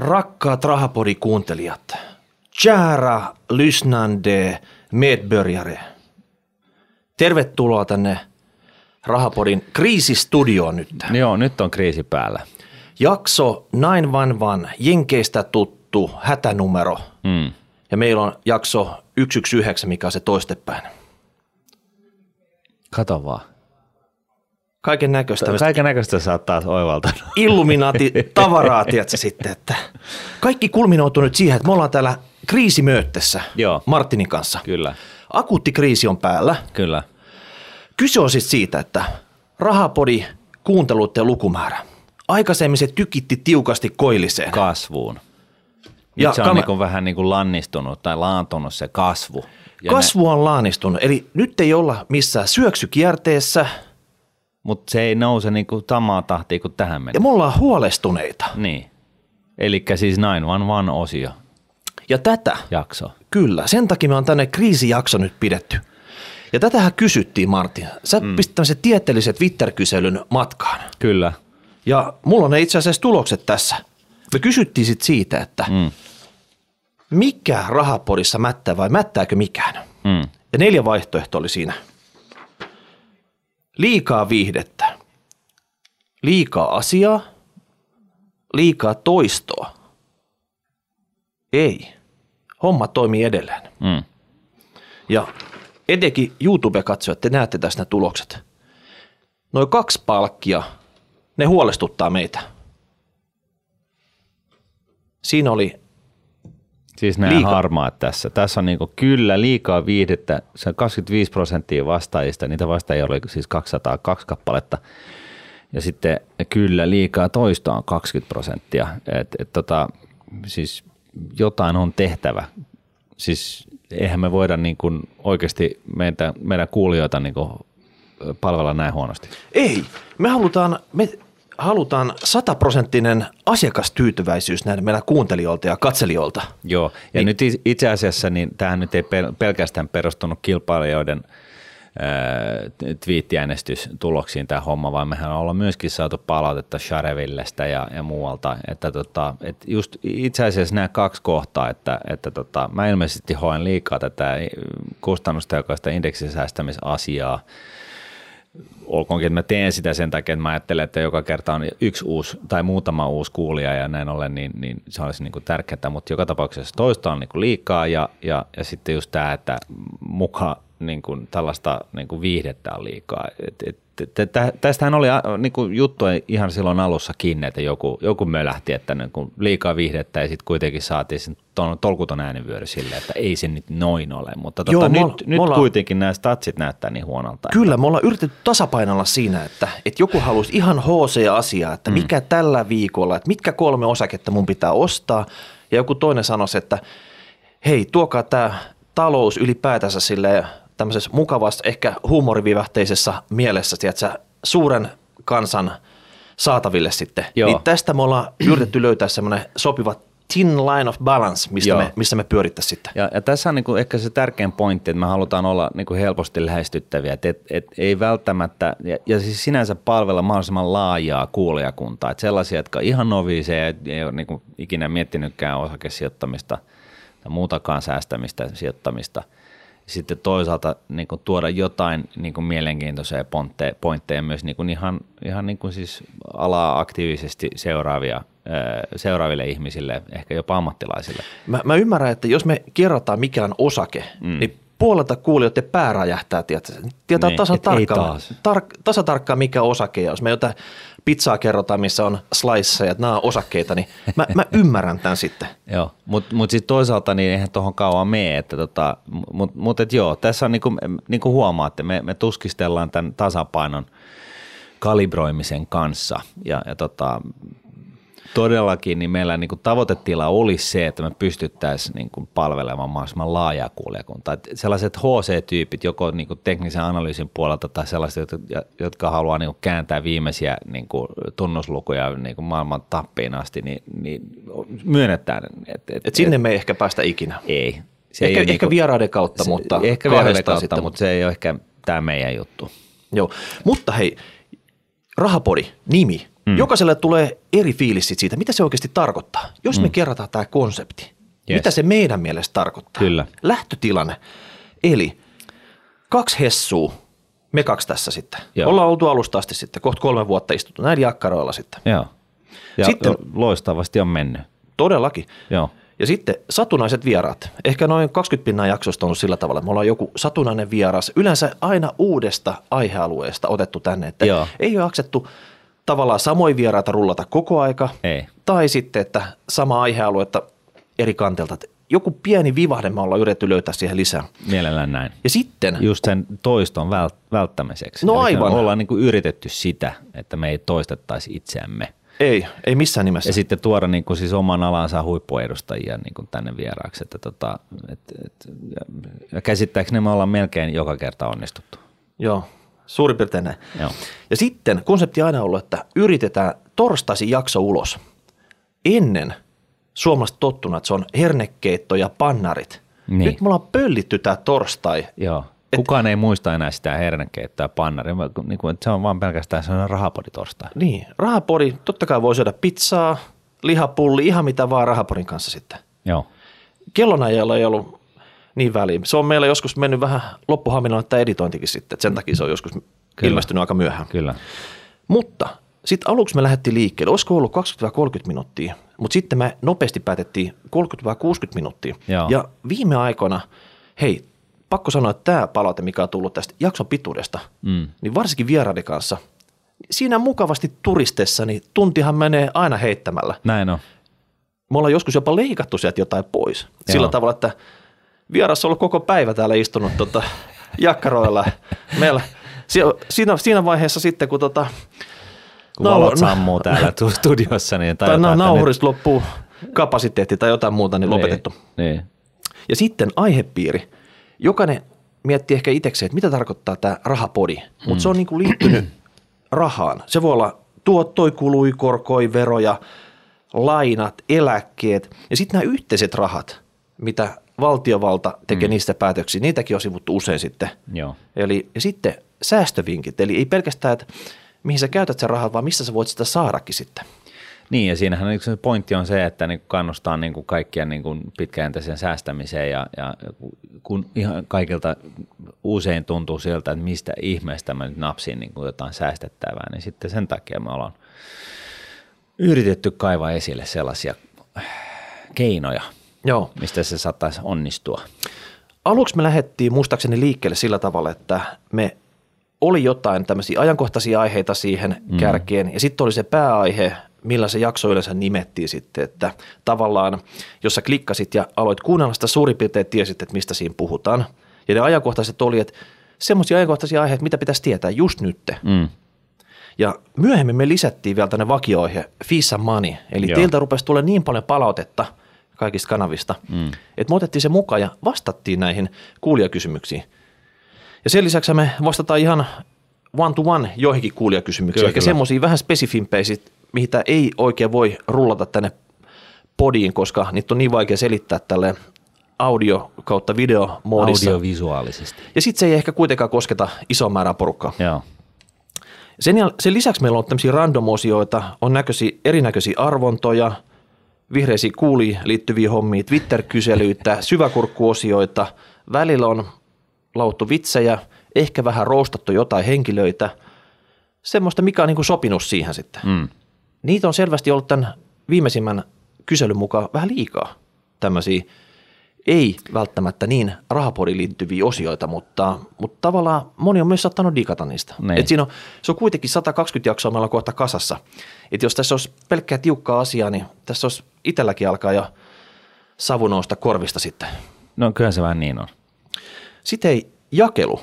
[0.00, 1.96] Rakkaat Rahapodi-kuuntelijat,
[2.62, 4.58] kära lyssnande
[4.92, 5.78] medbörjare.
[7.16, 8.20] Tervetuloa tänne
[9.06, 10.88] Rahapodin kriisistudioon nyt.
[11.12, 12.40] Joo, nyt on kriisi päällä.
[13.00, 16.96] Jakso 911, Jenkeistä tuttu hätänumero.
[17.24, 17.52] Mm.
[17.90, 20.82] Ja meillä on jakso 119, mikä on se toistepäin.
[22.90, 23.40] Kato vaan.
[24.82, 25.46] Kaiken näköistä.
[25.58, 27.22] Kaiken näköistä taas oivaltanut.
[27.36, 29.74] Illuminaati tavaraa, tiedätkö sitten, että
[30.40, 33.82] kaikki kulminoituu nyt siihen, että me ollaan täällä kriisimööttessä Joo.
[33.86, 34.58] Martinin kanssa.
[34.64, 34.94] Kyllä,
[35.32, 36.56] Akuutti kriisi on päällä.
[36.72, 37.02] kyllä.
[37.96, 39.04] Kyse on siis siitä, että
[39.58, 40.24] rahapodi
[40.64, 41.78] kuunteluiden lukumäärä.
[42.28, 44.50] Aikaisemmin se tykitti tiukasti koilliseen.
[44.50, 45.14] Kasvuun.
[45.14, 49.44] Nyt Ja se on kam- niin vähän niin kuin lannistunut tai laantunut se kasvu.
[49.82, 53.66] Ja Kasvu on laanistunut, eli nyt ei olla missään syöksykierteessä
[54.62, 57.20] mutta se ei nouse niin kuin samaa tahtia kuin tähän ja mennessä.
[57.22, 58.44] me ollaan huolestuneita.
[58.54, 58.90] Niin.
[59.58, 61.30] Eli siis 911-osio
[62.08, 63.10] Ja tätä, jakso.
[63.30, 65.78] kyllä, sen takia me on tänne kriisijakso nyt pidetty.
[66.52, 67.88] Ja tätähän kysyttiin, Martin.
[68.04, 68.36] Sä mm.
[68.36, 70.80] pistit tämmöisen tieteellisen Twitter-kyselyn matkaan.
[70.98, 71.32] Kyllä.
[71.86, 73.76] Ja mulla on ne itse asiassa tulokset tässä.
[74.32, 75.90] Me kysyttiin sit siitä, että Mm.
[77.10, 79.74] mikä rahapodissa mättää vai mättääkö mikään?
[80.04, 80.20] Mm.
[80.52, 81.72] Ja neljä vaihtoehtoa oli siinä.
[83.80, 84.98] Liikaa viihdettä,
[86.22, 87.20] liikaa asiaa,
[88.54, 89.74] liikaa toistoa.
[91.52, 91.94] Ei.
[92.62, 93.62] Homma toimii edelleen.
[93.62, 94.04] Mm.
[95.08, 95.28] Ja
[95.88, 98.38] etenkin YouTube-katsojat, te näette tästä ne tulokset.
[99.52, 100.62] Noin kaksi palkkia,
[101.36, 102.40] ne huolestuttaa meitä.
[105.22, 105.80] Siinä oli,
[107.00, 107.50] Siis nämä Liika.
[107.50, 108.30] harmaat tässä.
[108.30, 110.42] Tässä on niinku kyllä liikaa viihdettä.
[110.56, 112.48] Se on 25 prosenttia vastaajista.
[112.48, 114.78] Niitä vastaajia oli siis 202 kappaletta.
[115.72, 118.88] Ja sitten kyllä liikaa toista on 20 prosenttia.
[119.20, 119.88] Et, et tota,
[120.46, 120.84] siis
[121.38, 122.44] jotain on tehtävä.
[123.16, 127.50] Siis eihän me voida niin kuin oikeasti meitä, meidän kuulijoita niin kuin
[128.40, 129.28] palvella näin huonosti.
[129.52, 129.84] ei,
[130.18, 131.08] me halutaan, me
[131.60, 136.42] halutaan sataprosenttinen asiakastyytyväisyys näiden meidän kuuntelijoilta ja katselijoilta.
[136.64, 137.26] Joo, ja Niin.
[137.26, 141.20] nyt itse asiassa niin tämähän nyt ei pel- pelkästään perustunut kilpailijoiden
[141.98, 142.08] ää,
[143.04, 149.34] twiittiäänestystuloksiin tämä homma, vaan mehän ollaan myöskin saatu palautetta Sharevillestä ja, ja muualta, että tota,
[149.40, 154.36] et just itse asiassa nämä kaksi kohtaa, että, että tota, mä ilmeisesti hoen liikaa tätä
[155.00, 157.40] kustannustehokasta indeksisäästämisasiaa,
[158.86, 162.04] olkoonkin, että mä teen sitä sen takia, että mä ajattelen, että joka kerta on yksi
[162.04, 165.90] uusi tai muutama uusi kuulija ja näin ollen, niin, niin se olisi niin kuin tärkeää,
[165.90, 169.56] mutta joka tapauksessa toista on niin kuin liikaa ja, ja, ja sitten just tämä, että
[170.00, 173.28] muka niin kuin tällaista niin kuin viihdettä on liikaa.
[173.46, 173.78] Et, et,
[174.60, 175.06] tästähän oli
[175.38, 180.20] niin kuin juttu ihan silloin alussakin, että joku, joku mölähti, että niin kuin liikaa viihdettä
[180.20, 184.32] ja sitten kuitenkin saatiin sen ton, tolkuton äänivyöry sille, että ei se nyt noin ole,
[184.36, 187.48] mutta Joo, tota, nyt, olla- nyt olla- kuitenkin nämä statsit näyttää niin huonolta.
[187.52, 192.68] Kyllä, me ollaan yritetty tasapainolla siinä, että, että joku haluaisi ihan HC-asiaa, että mikä tällä
[192.68, 195.26] viikolla, että mitkä kolme osaketta mun pitää ostaa.
[195.70, 196.78] Ja joku toinen sanoisi, että
[197.66, 198.54] hei, tuokaa tämä
[198.94, 200.44] talous ylipäätänsä sille
[200.80, 204.10] tämmöisessä mukavassa, ehkä huumorivivahteisessa mielessä, tiedätkö,
[204.44, 204.88] suuren
[205.24, 205.72] kansan
[206.36, 207.26] saataville sitten.
[207.36, 207.50] Joo.
[207.50, 209.94] Niin tästä me ollaan yritetty löytää semmoinen sopiva
[210.32, 211.78] thin line of balance, mistä, Joo.
[211.78, 212.92] me, missä me pyörittäisiin sitten.
[212.94, 215.86] Ja, ja tässä on niin kuin ehkä se tärkein pointti, että me halutaan olla niin
[215.86, 221.26] kuin helposti lähestyttäviä, että et, et ei välttämättä, ja, ja siis sinänsä palvella mahdollisimman laajaa
[221.26, 226.58] kuulijakuntaa, että sellaisia, jotka ihan noviiseja ja ei ole niin kuin ikinä miettinytkään osakesijoittamista
[227.22, 229.22] tai muutakaan säästämistä sijoittamista.
[229.90, 235.00] Sitten toisaalta niin kuin tuoda jotain niin kuin mielenkiintoisia pointteja, pointteja myös niin kuin ihan,
[235.24, 238.20] ihan niin kuin siis alaa aktiivisesti seuraavia,
[238.96, 241.22] seuraaville ihmisille, ehkä jopa ammattilaisille.
[241.46, 244.38] Mä, mä ymmärrän, että jos me kerrotaan mikä on osake, mm.
[244.38, 246.72] niin puolelta kuulijoiden pää räjähtää, tiedätkö?
[247.06, 250.54] tietää Niin, ei tarkkaan, tar, tasa tarkkaan mikä osake, ja jos me jotain
[251.04, 255.48] pizzaa kerrotaan, missä on sliceja, että nämä on osakkeita, niin mä, mä ymmärrän tämän sitten.
[255.66, 258.96] Joo, mutta mut sitten toisaalta niin eihän tuohon kauan mene, että tota,
[259.32, 260.76] mutta mut et joo, tässä on niinku,
[261.08, 263.86] niinku huomaatte, me, me tuskistellaan tämän tasapainon
[264.78, 267.20] kalibroimisen kanssa ja, ja tota,
[268.34, 273.32] todellakin niin meillä niin kuin tavoitetila olisi se, että me pystyttäisiin niin kuin palvelemaan mahdollisimman
[273.34, 274.34] laajaa kuulijakuntaa.
[274.34, 279.46] Et sellaiset HC-tyypit, joko niin kuin teknisen analyysin puolelta tai sellaiset, jotka, jotka haluaa niin
[279.48, 284.20] kuin kääntää viimeisiä niin kuin tunnuslukuja niin kuin maailman tappiin asti, niin, niin
[284.84, 285.42] myönnetään.
[285.66, 287.40] Et, et, Et sinne me ei ehkä päästä ikinä.
[287.46, 287.78] ei.
[288.12, 290.82] Se Ehkä, ei ehkä niinku- vieraiden kautta, se- mutta Ehkä vieraiden kautta, sitten.
[290.82, 291.54] mutta se ei ole ehkä
[291.86, 292.70] tämä meidän juttu.
[293.12, 293.30] Joo,
[293.64, 294.16] mutta hei,
[295.18, 295.62] Rahapodi,
[295.92, 296.26] nimi.
[296.50, 296.58] Hmm.
[296.58, 299.46] Jokaiselle tulee eri fiilis siitä, mitä se oikeasti tarkoittaa.
[299.64, 299.82] Jos hmm.
[299.82, 301.12] me kerrataan tämä konsepti,
[301.50, 301.58] yes.
[301.58, 303.00] mitä se meidän mielestä tarkoittaa.
[303.00, 303.26] Kyllä.
[303.42, 304.16] Lähtötilanne.
[304.82, 305.18] Eli
[306.08, 306.92] kaksi hessua,
[307.52, 308.40] me kaksi tässä sitten.
[308.54, 308.70] Joo.
[308.70, 311.80] Ollaan oltu alusta asti sitten, kohta kolme vuotta istuttu näin jakkaroilla sitten.
[311.84, 312.06] Joo.
[312.76, 314.42] Ja sitten, loistavasti on mennyt.
[314.76, 315.26] Todellakin.
[315.50, 315.70] Joo.
[315.98, 317.50] Ja sitten satunnaiset vieraat.
[317.64, 321.12] Ehkä noin 20 pinnan jaksosta on ollut sillä tavalla, että me ollaan joku satunnainen vieras.
[321.16, 324.46] Yleensä aina uudesta aihealueesta otettu tänne, että Joo.
[324.60, 325.26] ei ole aksettu
[325.90, 327.88] tavallaan samoin vieraita rullata koko aika.
[328.04, 328.26] Ei.
[328.44, 330.42] Tai sitten, että sama aihealuetta
[330.98, 331.56] eri kantelta.
[331.90, 334.24] Joku pieni vivahde me ollaan yritetty löytää siihen lisää.
[334.50, 335.12] Mielellään näin.
[335.24, 335.76] Ja sitten...
[335.80, 338.06] Just sen toiston vält- välttämiseksi.
[338.06, 338.52] No Eli aivan.
[338.52, 341.94] Ollaan niin kuin yritetty sitä, että me ei toistettaisi itseämme.
[342.20, 343.28] Ei, ei missään nimessä.
[343.28, 347.04] Ja sitten tuoda niin kuin siis oman alansa huippuedustajia niin kuin tänne vieraaksi.
[347.04, 347.58] Että tota,
[347.88, 348.48] et, et,
[349.32, 351.78] ja käsittääkseni me ollaan melkein joka kerta onnistuttu.
[352.18, 352.44] Joo,
[352.90, 353.56] suurin piirtein näin.
[353.80, 353.90] Joo.
[354.30, 357.98] Ja sitten konsepti aina ollut, että yritetään torstaisin jakso ulos.
[358.84, 359.34] Ennen
[359.94, 362.82] suomalaiset tottunut, että se on hernekeitto ja pannarit.
[363.06, 363.18] Niin.
[363.18, 365.06] Nyt me ollaan pöllitty tämä torstai.
[365.16, 365.44] Joo.
[365.76, 368.12] Kukaan ei muista enää sitä hernekeittoa ja pannari,
[368.46, 370.70] niin kuin, että se on vaan pelkästään sellainen rahapodi torstai.
[370.74, 373.16] Niin, rahapodi, totta kai voi syödä pizzaa,
[373.62, 375.78] lihapulli, ihan mitä vaan rahapodin kanssa sitten.
[376.04, 376.26] Joo.
[376.94, 377.99] Kellonajalla ei ollut
[378.54, 379.06] niin väliin.
[379.06, 382.50] Se on meillä joskus mennyt vähän loppuhaminalla tämä editointikin sitten, että sen takia se on
[382.50, 383.30] joskus Kyllä.
[383.30, 384.06] ilmestynyt aika myöhään.
[384.08, 384.34] Kyllä.
[385.08, 385.48] Mutta
[385.84, 387.60] sitten aluksi me lähdettiin liikkeelle, olisiko ollut 20-30
[388.26, 390.80] minuuttia, mutta sitten me nopeasti päätettiin 30-60
[391.54, 391.94] minuuttia.
[392.08, 392.28] Joo.
[392.28, 393.40] Ja viime aikoina,
[394.00, 394.24] hei,
[394.70, 397.88] pakko sanoa, että tämä palaute, mikä on tullut tästä jakson pituudesta, mm.
[398.00, 399.16] niin varsinkin vieraiden kanssa,
[399.90, 403.34] siinä mukavasti turistessa, niin tuntihan menee aina heittämällä.
[403.44, 403.78] Näin on.
[404.70, 406.62] Me ollaan joskus jopa leikattu sieltä jotain pois.
[406.62, 406.70] Joo.
[406.92, 407.50] Sillä tavalla, että
[408.32, 410.22] vieras on ollut koko päivä täällä istunut tota,
[410.78, 411.44] jakkaroilla.
[411.98, 412.20] Meillä,
[413.08, 414.66] siinä, siinä vaiheessa sitten, kun tota,
[415.76, 417.78] kun no, valot sammuu täällä studiossa.
[417.78, 418.94] Niin, tai, tai jotain, nauhurista nyt...
[418.94, 419.22] loppuu
[419.72, 421.54] kapasiteetti tai jotain muuta, niin, niin lopetettu.
[421.76, 422.02] Niin.
[422.68, 423.88] Ja sitten aihepiiri–
[424.40, 424.82] jokainen
[425.22, 427.98] miettii ehkä itsekseen, että mitä tarkoittaa tämä rahapodi, mutta mm.
[427.98, 428.84] se on niin kuin liittynyt
[429.52, 430.02] rahaan.
[430.06, 432.80] Se voi olla tuottoi, kului, korkoi, veroja,
[433.52, 436.60] lainat, eläkkeet ja sitten nämä yhteiset rahat,
[436.98, 438.70] mitä valtiovalta tekee mm.
[438.70, 440.70] niistä päätöksiä, niitäkin on sivuttu usein sitten.
[440.92, 441.16] Joo.
[441.36, 444.06] Eli ja sitten säästövinkit, eli ei pelkästään, että
[444.62, 447.04] mihin sä käytät sen rahat, vaan missä sä voit sitä saadakin sitten.
[447.70, 451.20] Niin ja siinähän se pointti on se, että niin kannustaa niin kuin kaikkia niin kuin
[451.38, 453.14] pitkäjänteiseen säästämiseen ja, ja
[453.82, 454.96] kun ihan kaikilta
[455.64, 460.10] usein tuntuu siltä, että mistä ihmeestä mä nyt napsin niin kuin jotain säästettävää, niin sitten
[460.10, 460.92] sen takia me ollaan
[462.38, 464.14] yritetty kaivaa esille sellaisia
[465.34, 465.82] keinoja,
[466.24, 466.50] Joo.
[466.60, 468.00] mistä se saattaisi onnistua.
[468.84, 471.40] Aluksi me lähdettiin muistaakseni liikkeelle sillä tavalla, että
[471.72, 471.96] me
[472.60, 475.18] oli jotain tämmöisiä ajankohtaisia aiheita siihen mm.
[475.18, 476.92] kärkeen ja sitten oli se pääaihe,
[477.24, 479.30] millä se jakso yleensä nimettiin sitten, että
[479.64, 480.20] tavallaan,
[480.62, 484.24] jos sä klikkasit ja aloit kuunnella sitä suurin piirtein tiesit, että mistä siinä puhutaan.
[484.68, 485.72] Ja ne ajankohtaiset oli, että
[486.18, 488.50] semmoisia ajankohtaisia aiheita, mitä pitäisi tietää just nyt.
[488.62, 488.88] Mm.
[489.78, 493.36] Ja myöhemmin me lisättiin vielä tänne vakioihe Fissa Money, eli Joo.
[493.36, 495.06] teiltä rupesi tulla niin paljon palautetta
[495.60, 496.66] kaikista kanavista, mm.
[496.68, 498.88] että me otettiin se mukaan ja vastattiin näihin
[499.20, 500.02] kuulijakysymyksiin.
[501.04, 502.46] Ja sen lisäksi me vastataan ihan
[503.18, 506.22] one to one joihinkin kuulijakysymyksiin, eli semmoisia vähän spesifimpejä
[506.72, 508.72] mihin ei oikein voi rullata tänne
[509.56, 511.74] podiin, koska niitä on niin vaikea selittää tälle
[512.38, 514.30] audio kautta video moodissa.
[514.30, 515.22] Audiovisuaalisesti.
[515.34, 517.72] Ja sitten se ei ehkä kuitenkaan kosketa iso määrää porukkaa.
[517.78, 518.02] Joo.
[519.20, 523.52] Sen, sen lisäksi meillä on tämmöisiä random-osioita, on näköisiä, erinäköisiä arvontoja,
[524.32, 528.46] vihreisiin kuuliin liittyviä hommia, Twitter-kyselyitä, syväkurkkuosioita,
[528.92, 529.46] välillä on
[530.14, 530.98] lauttu vitsejä,
[531.34, 533.30] ehkä vähän roostattu jotain henkilöitä,
[534.22, 536.02] semmoista, mikä on niin kuin sopinut siihen sitten.
[536.04, 536.28] Mm.
[536.82, 537.94] Niitä on selvästi ollut tämän
[538.30, 538.82] viimeisimmän
[539.26, 540.54] kyselyn mukaan vähän liikaa
[541.00, 541.42] tämmöisiä
[542.26, 547.94] ei välttämättä niin rahapodiin liittyviä osioita, mutta, mutta tavallaan moni on myös saattanut digata niistä.
[547.98, 548.18] Niin.
[548.18, 548.48] Et siinä on,
[548.82, 550.96] se on kuitenkin 120 jaksoa meillä on kohta kasassa.
[551.52, 555.06] Et jos tässä olisi pelkkää tiukkaa asiaa, niin tässä olisi itselläkin alkaa jo
[555.96, 557.28] savu nousta korvista sitten.
[557.76, 558.66] No kyllä se vähän niin on.
[559.64, 560.80] Sitten ei jakelu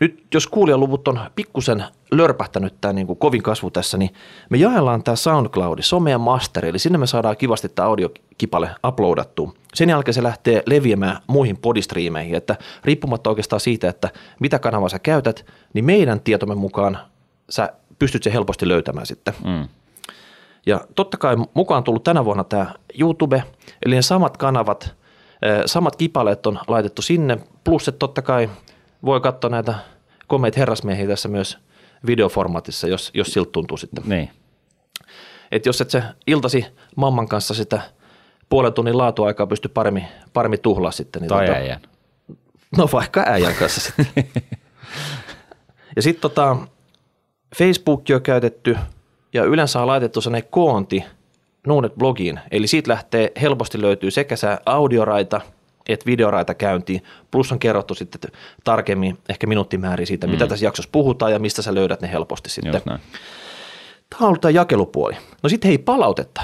[0.00, 4.14] nyt jos kuulijaluvut on pikkusen lörpähtänyt tämä niin kuin kovin kasvu tässä, niin
[4.50, 8.70] me jaellaan tämä SoundCloud, se on meidän masteri, eli sinne me saadaan kivasti tämä audiokipale
[8.86, 9.52] uploadattua.
[9.74, 14.10] Sen jälkeen se lähtee leviämään muihin podistriimeihin, että riippumatta oikeastaan siitä, että
[14.40, 16.98] mitä kanavaa sä käytät, niin meidän tietomme mukaan
[17.50, 19.34] sä pystyt se helposti löytämään sitten.
[19.44, 19.68] Mm.
[20.66, 23.42] Ja totta kai mukaan tullut tänä vuonna tämä YouTube,
[23.86, 24.94] eli ne samat kanavat,
[25.66, 28.50] samat kipaleet on laitettu sinne, plus että totta kai–
[29.04, 29.74] voi katsoa näitä
[30.26, 31.58] komeita herrasmiehiä tässä myös
[32.06, 34.04] videoformaatissa, jos, jos siltä tuntuu sitten.
[34.06, 34.30] Niin.
[35.52, 37.80] Että jos et se iltasi mamman kanssa sitä
[38.48, 41.22] puolen tunnin laatuaikaa pysty paremmin, paremmin tuhlaa sitten.
[41.22, 41.80] Niin Tai tota, äijän.
[42.76, 44.06] No vaikka äijän kanssa sitten.
[45.96, 46.56] ja sitten tota,
[47.56, 48.76] Facebook on käytetty
[49.32, 51.04] ja yleensä on laitettu sellainen koonti
[51.66, 52.40] Nuunet-blogiin.
[52.50, 55.40] Eli siitä lähtee, helposti löytyy sekä se audioraita
[55.88, 58.20] että videoraita käyntiin, plus on kerrottu sitten
[58.64, 60.30] tarkemmin ehkä minuuttimääriä siitä, mm.
[60.30, 62.82] mitä tässä jaksossa puhutaan ja mistä sä löydät ne helposti sitten.
[62.82, 62.98] Tämä
[64.20, 65.16] on ollut tämä jakelupuoli.
[65.42, 66.42] No sitten hei, palautetta.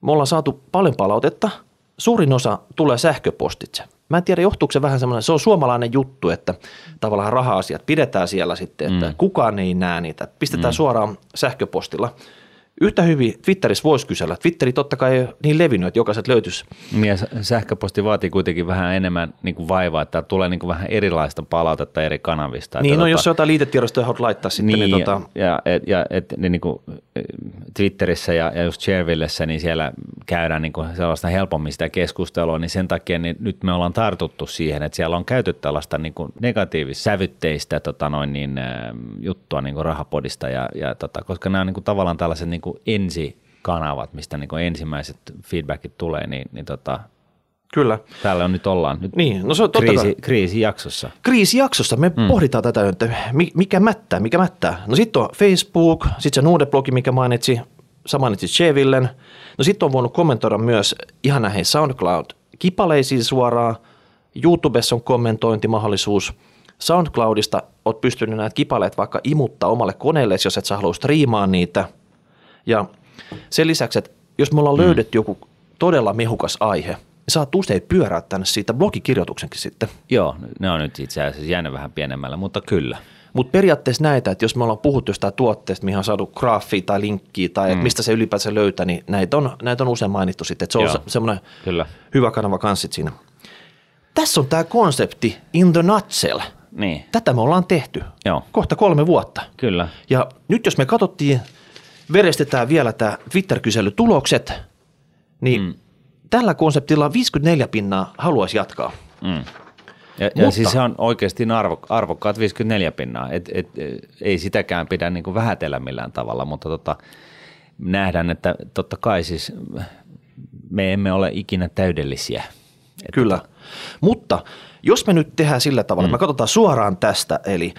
[0.00, 1.50] Me ollaan saatu paljon palautetta.
[1.98, 3.84] Suurin osa tulee sähköpostitse.
[4.08, 6.54] Mä en tiedä, johtuuko se vähän semmoinen, se on suomalainen juttu, että
[7.00, 9.14] tavallaan raha-asiat pidetään siellä sitten, että mm.
[9.18, 10.28] kukaan ei näe niitä.
[10.38, 10.76] Pistetään mm.
[10.76, 12.14] suoraan sähköpostilla.
[12.82, 14.36] Yhtä hyvin Twitterissä voisi kysellä.
[14.36, 16.64] Twitteri totta kai ei niin levinnyt, että jokaiset löytyisi.
[16.92, 20.68] Niin ja sä- sähköposti vaatii kuitenkin vähän enemmän niin kuin vaivaa, että tulee niin kuin
[20.68, 22.80] vähän erilaista palautetta eri kanavista.
[22.80, 25.82] Niin, että no tota- jos jotain liitetiedostoja haluat laittaa sitten, niin, niin, tota, ja, et,
[25.86, 26.78] ja et, niin, niin kuin
[27.74, 29.92] Twitterissä ja, ja just Sharevillessä, niin siellä
[30.26, 34.46] käydään niin kuin sellaista helpommin sitä keskustelua, niin sen takia niin nyt me ollaan tartuttu
[34.46, 38.66] siihen, että siellä on käytetty tällaista niin kuin negatiivista sävytteistä tota noin, niin, äh,
[39.20, 42.60] juttua niin kuin rahapodista, ja, ja tota, koska nämä on niin kuin tavallaan tällaiset niin
[42.60, 47.00] kuin ensikanavat, mistä niin kuin ensimmäiset feedbackit tulee, niin, niin tota,
[47.74, 47.98] kyllä.
[48.22, 49.96] täällä on nyt ollaan nyt Niin, no se on totta kai.
[49.96, 51.10] kriisi, kriisijaksossa.
[51.22, 52.28] kriisijaksossa me mm.
[52.28, 54.82] pohditaan tätä, että mi- mikä mättää, mikä mättää.
[54.86, 57.60] No sitten on Facebook, sitten se Nuude-blogi, mikä mainitsi,
[58.06, 59.08] sä mainitsit Chevillen.
[59.58, 63.76] No sitten on voinut kommentoida myös ihan näihin SoundCloud-kipaleisiin suoraan.
[64.44, 66.32] YouTubessa on kommentointimahdollisuus.
[66.78, 71.88] SoundCloudista oot pystynyt näitä kipaleet vaikka imuttaa omalle koneelle, jos et sä halua striimaa niitä.
[72.66, 72.84] Ja
[73.50, 74.82] sen lisäksi, että jos me ollaan mm.
[74.82, 75.38] löydetty joku
[75.78, 79.88] todella mehukas aihe, niin saat usein pyöräyttää siitä blogikirjoituksenkin sitten.
[80.10, 82.98] Joo, ne on nyt itse asiassa jäänyt vähän pienemmällä, mutta kyllä.
[83.32, 87.00] Mutta periaatteessa näitä, että jos me ollaan puhuttu jostain tuotteesta, mihin on saatu graafia tai
[87.00, 87.82] linkkiä tai mm.
[87.82, 90.64] mistä se ylipäänsä löytää, niin näitä on, näitä on usein mainittu sitten.
[90.66, 90.92] Että se on Joo.
[90.92, 91.86] se, semmoinen Kyllä.
[92.14, 93.12] hyvä kanava kanssit siinä.
[94.14, 96.40] Tässä on tämä konsepti in the nutshell.
[96.72, 98.42] Niin, Tätä me ollaan tehty Joo.
[98.52, 99.42] kohta kolme vuotta.
[99.56, 99.88] kyllä.
[100.10, 101.40] Ja nyt jos me katsottiin,
[102.12, 104.52] verestetään vielä tämä Twitter-kyselytulokset,
[105.40, 105.74] niin mm.
[106.30, 108.92] tällä konseptilla 54 pinnaa haluaisi jatkaa.
[109.20, 109.44] Mm.
[110.18, 113.30] Ja, ja siis se on oikeasti arvo, arvokkaat 54 pinnaa.
[113.30, 116.96] Et, et, et, ei sitäkään pidä niin kuin vähätellä millään tavalla, mutta tota,
[117.78, 119.52] nähdään, että totta kai siis
[120.70, 122.42] me emme ole ikinä täydellisiä.
[123.02, 123.40] Et Kyllä.
[124.00, 124.44] Mutta
[124.82, 126.12] jos me nyt tehdään sillä tavalla, mm.
[126.12, 127.74] me katsotaan suoraan tästä, eli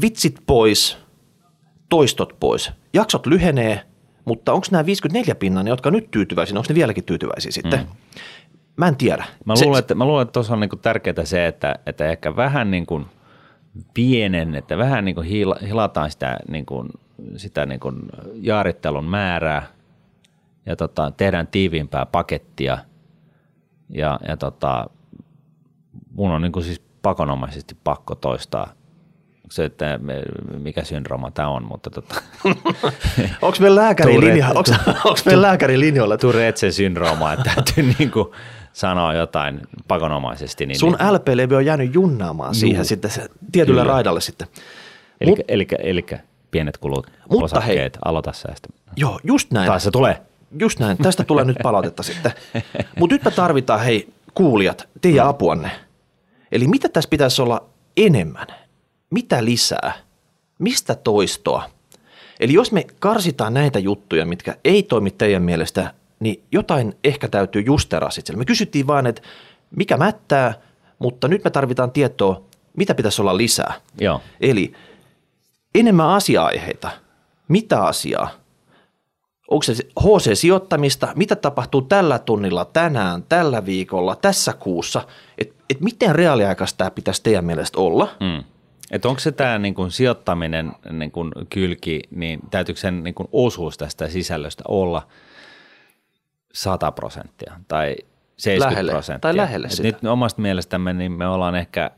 [0.00, 0.98] vitsit pois,
[1.88, 2.70] toistot pois.
[2.98, 3.82] Jaksot lyhenee,
[4.24, 7.80] mutta onko nämä 54 pinnaa, ne, jotka nyt tyytyväisiä, onko ne vieläkin tyytyväisiä sitten?
[7.80, 7.86] Mm.
[8.76, 9.24] Mä en tiedä.
[9.44, 12.36] Mä Se- luulen, että, mä luulen, että tuossa on niin tärkeää se, että, että ehkä
[12.36, 13.06] vähän niin kuin
[13.94, 16.88] pienen, että vähän niin kuin hila- hilataan sitä, niin kuin,
[17.36, 17.96] sitä niin kuin
[18.34, 19.66] jaarittelun määrää
[20.66, 22.78] ja tota, tehdään tiiviimpää pakettia
[23.88, 24.90] ja, ja tota,
[26.14, 28.72] mun on niin kuin siis pakonomaisesti pakko toistaa
[29.50, 29.98] se, että
[30.58, 32.14] mikä syndrooma tämä on, mutta tota,
[33.42, 34.46] Onko meillä lääkäri linja?
[35.26, 36.16] Meillä lääkäri linjoilla?
[36.16, 38.28] Tourette'n syndrooma, että täytyy niin kuin
[38.72, 40.66] sanoa jotain pakonomaisesti.
[40.66, 42.84] Niin, Sun niin, LP-levy on jäänyt junnaamaan siihen Juu.
[42.84, 43.92] sitten se, tietylle Kyllä.
[43.92, 44.48] raidalle sitten.
[45.20, 46.06] Eli, Mut- eli, eli
[46.50, 48.68] pienet kulut, Mutta osakkeet, aloita säästä.
[48.96, 49.66] Joo, just näin.
[49.66, 50.22] Taas se tulee.
[50.58, 50.98] Just näin.
[50.98, 52.32] Tästä tulee nyt palautetta sitten.
[52.98, 55.30] Mutta nyt me tarvitaan, hei kuulijat, teidän Mm.
[55.30, 55.70] apuanne.
[56.52, 57.64] Eli mitä tässä pitäisi olla
[57.96, 58.46] enemmän?
[59.10, 59.92] Mitä lisää?
[60.58, 61.70] Mistä toistoa?
[62.40, 67.62] Eli jos me karsitaan näitä juttuja, mitkä ei toimi teidän mielestä, niin jotain ehkä täytyy
[67.62, 68.38] justeraa sitten.
[68.38, 69.22] Me kysyttiin vain, että
[69.76, 70.54] mikä mättää,
[70.98, 72.42] mutta nyt me tarvitaan tietoa,
[72.76, 73.74] mitä pitäisi olla lisää.
[74.00, 74.72] Joo, Eli
[75.74, 76.90] enemmän asia-aiheita.
[77.48, 78.30] Mitä asiaa?
[79.50, 81.08] Onko se HC-sijoittamista?
[81.16, 85.06] Mitä tapahtuu tällä tunnilla, tänään, tällä viikolla, tässä kuussa?
[85.38, 88.08] Et, et miten reaaliaikaista tämä pitäisi teidän mielestä olla?
[88.20, 88.44] mm.
[88.90, 93.28] Et onko se tämä niin kun sijoittaminen niin kun kylki, niin täytyykö sen niin kun
[93.32, 95.06] osuus tästä sisällöstä olla
[96.52, 97.96] 100 prosenttia tai
[98.36, 99.20] 70 Lähelle, prosenttia?
[99.20, 99.82] tai lähelle Et sitä.
[99.88, 101.90] Nyt omasta mielestämme niin me ollaan ehkä,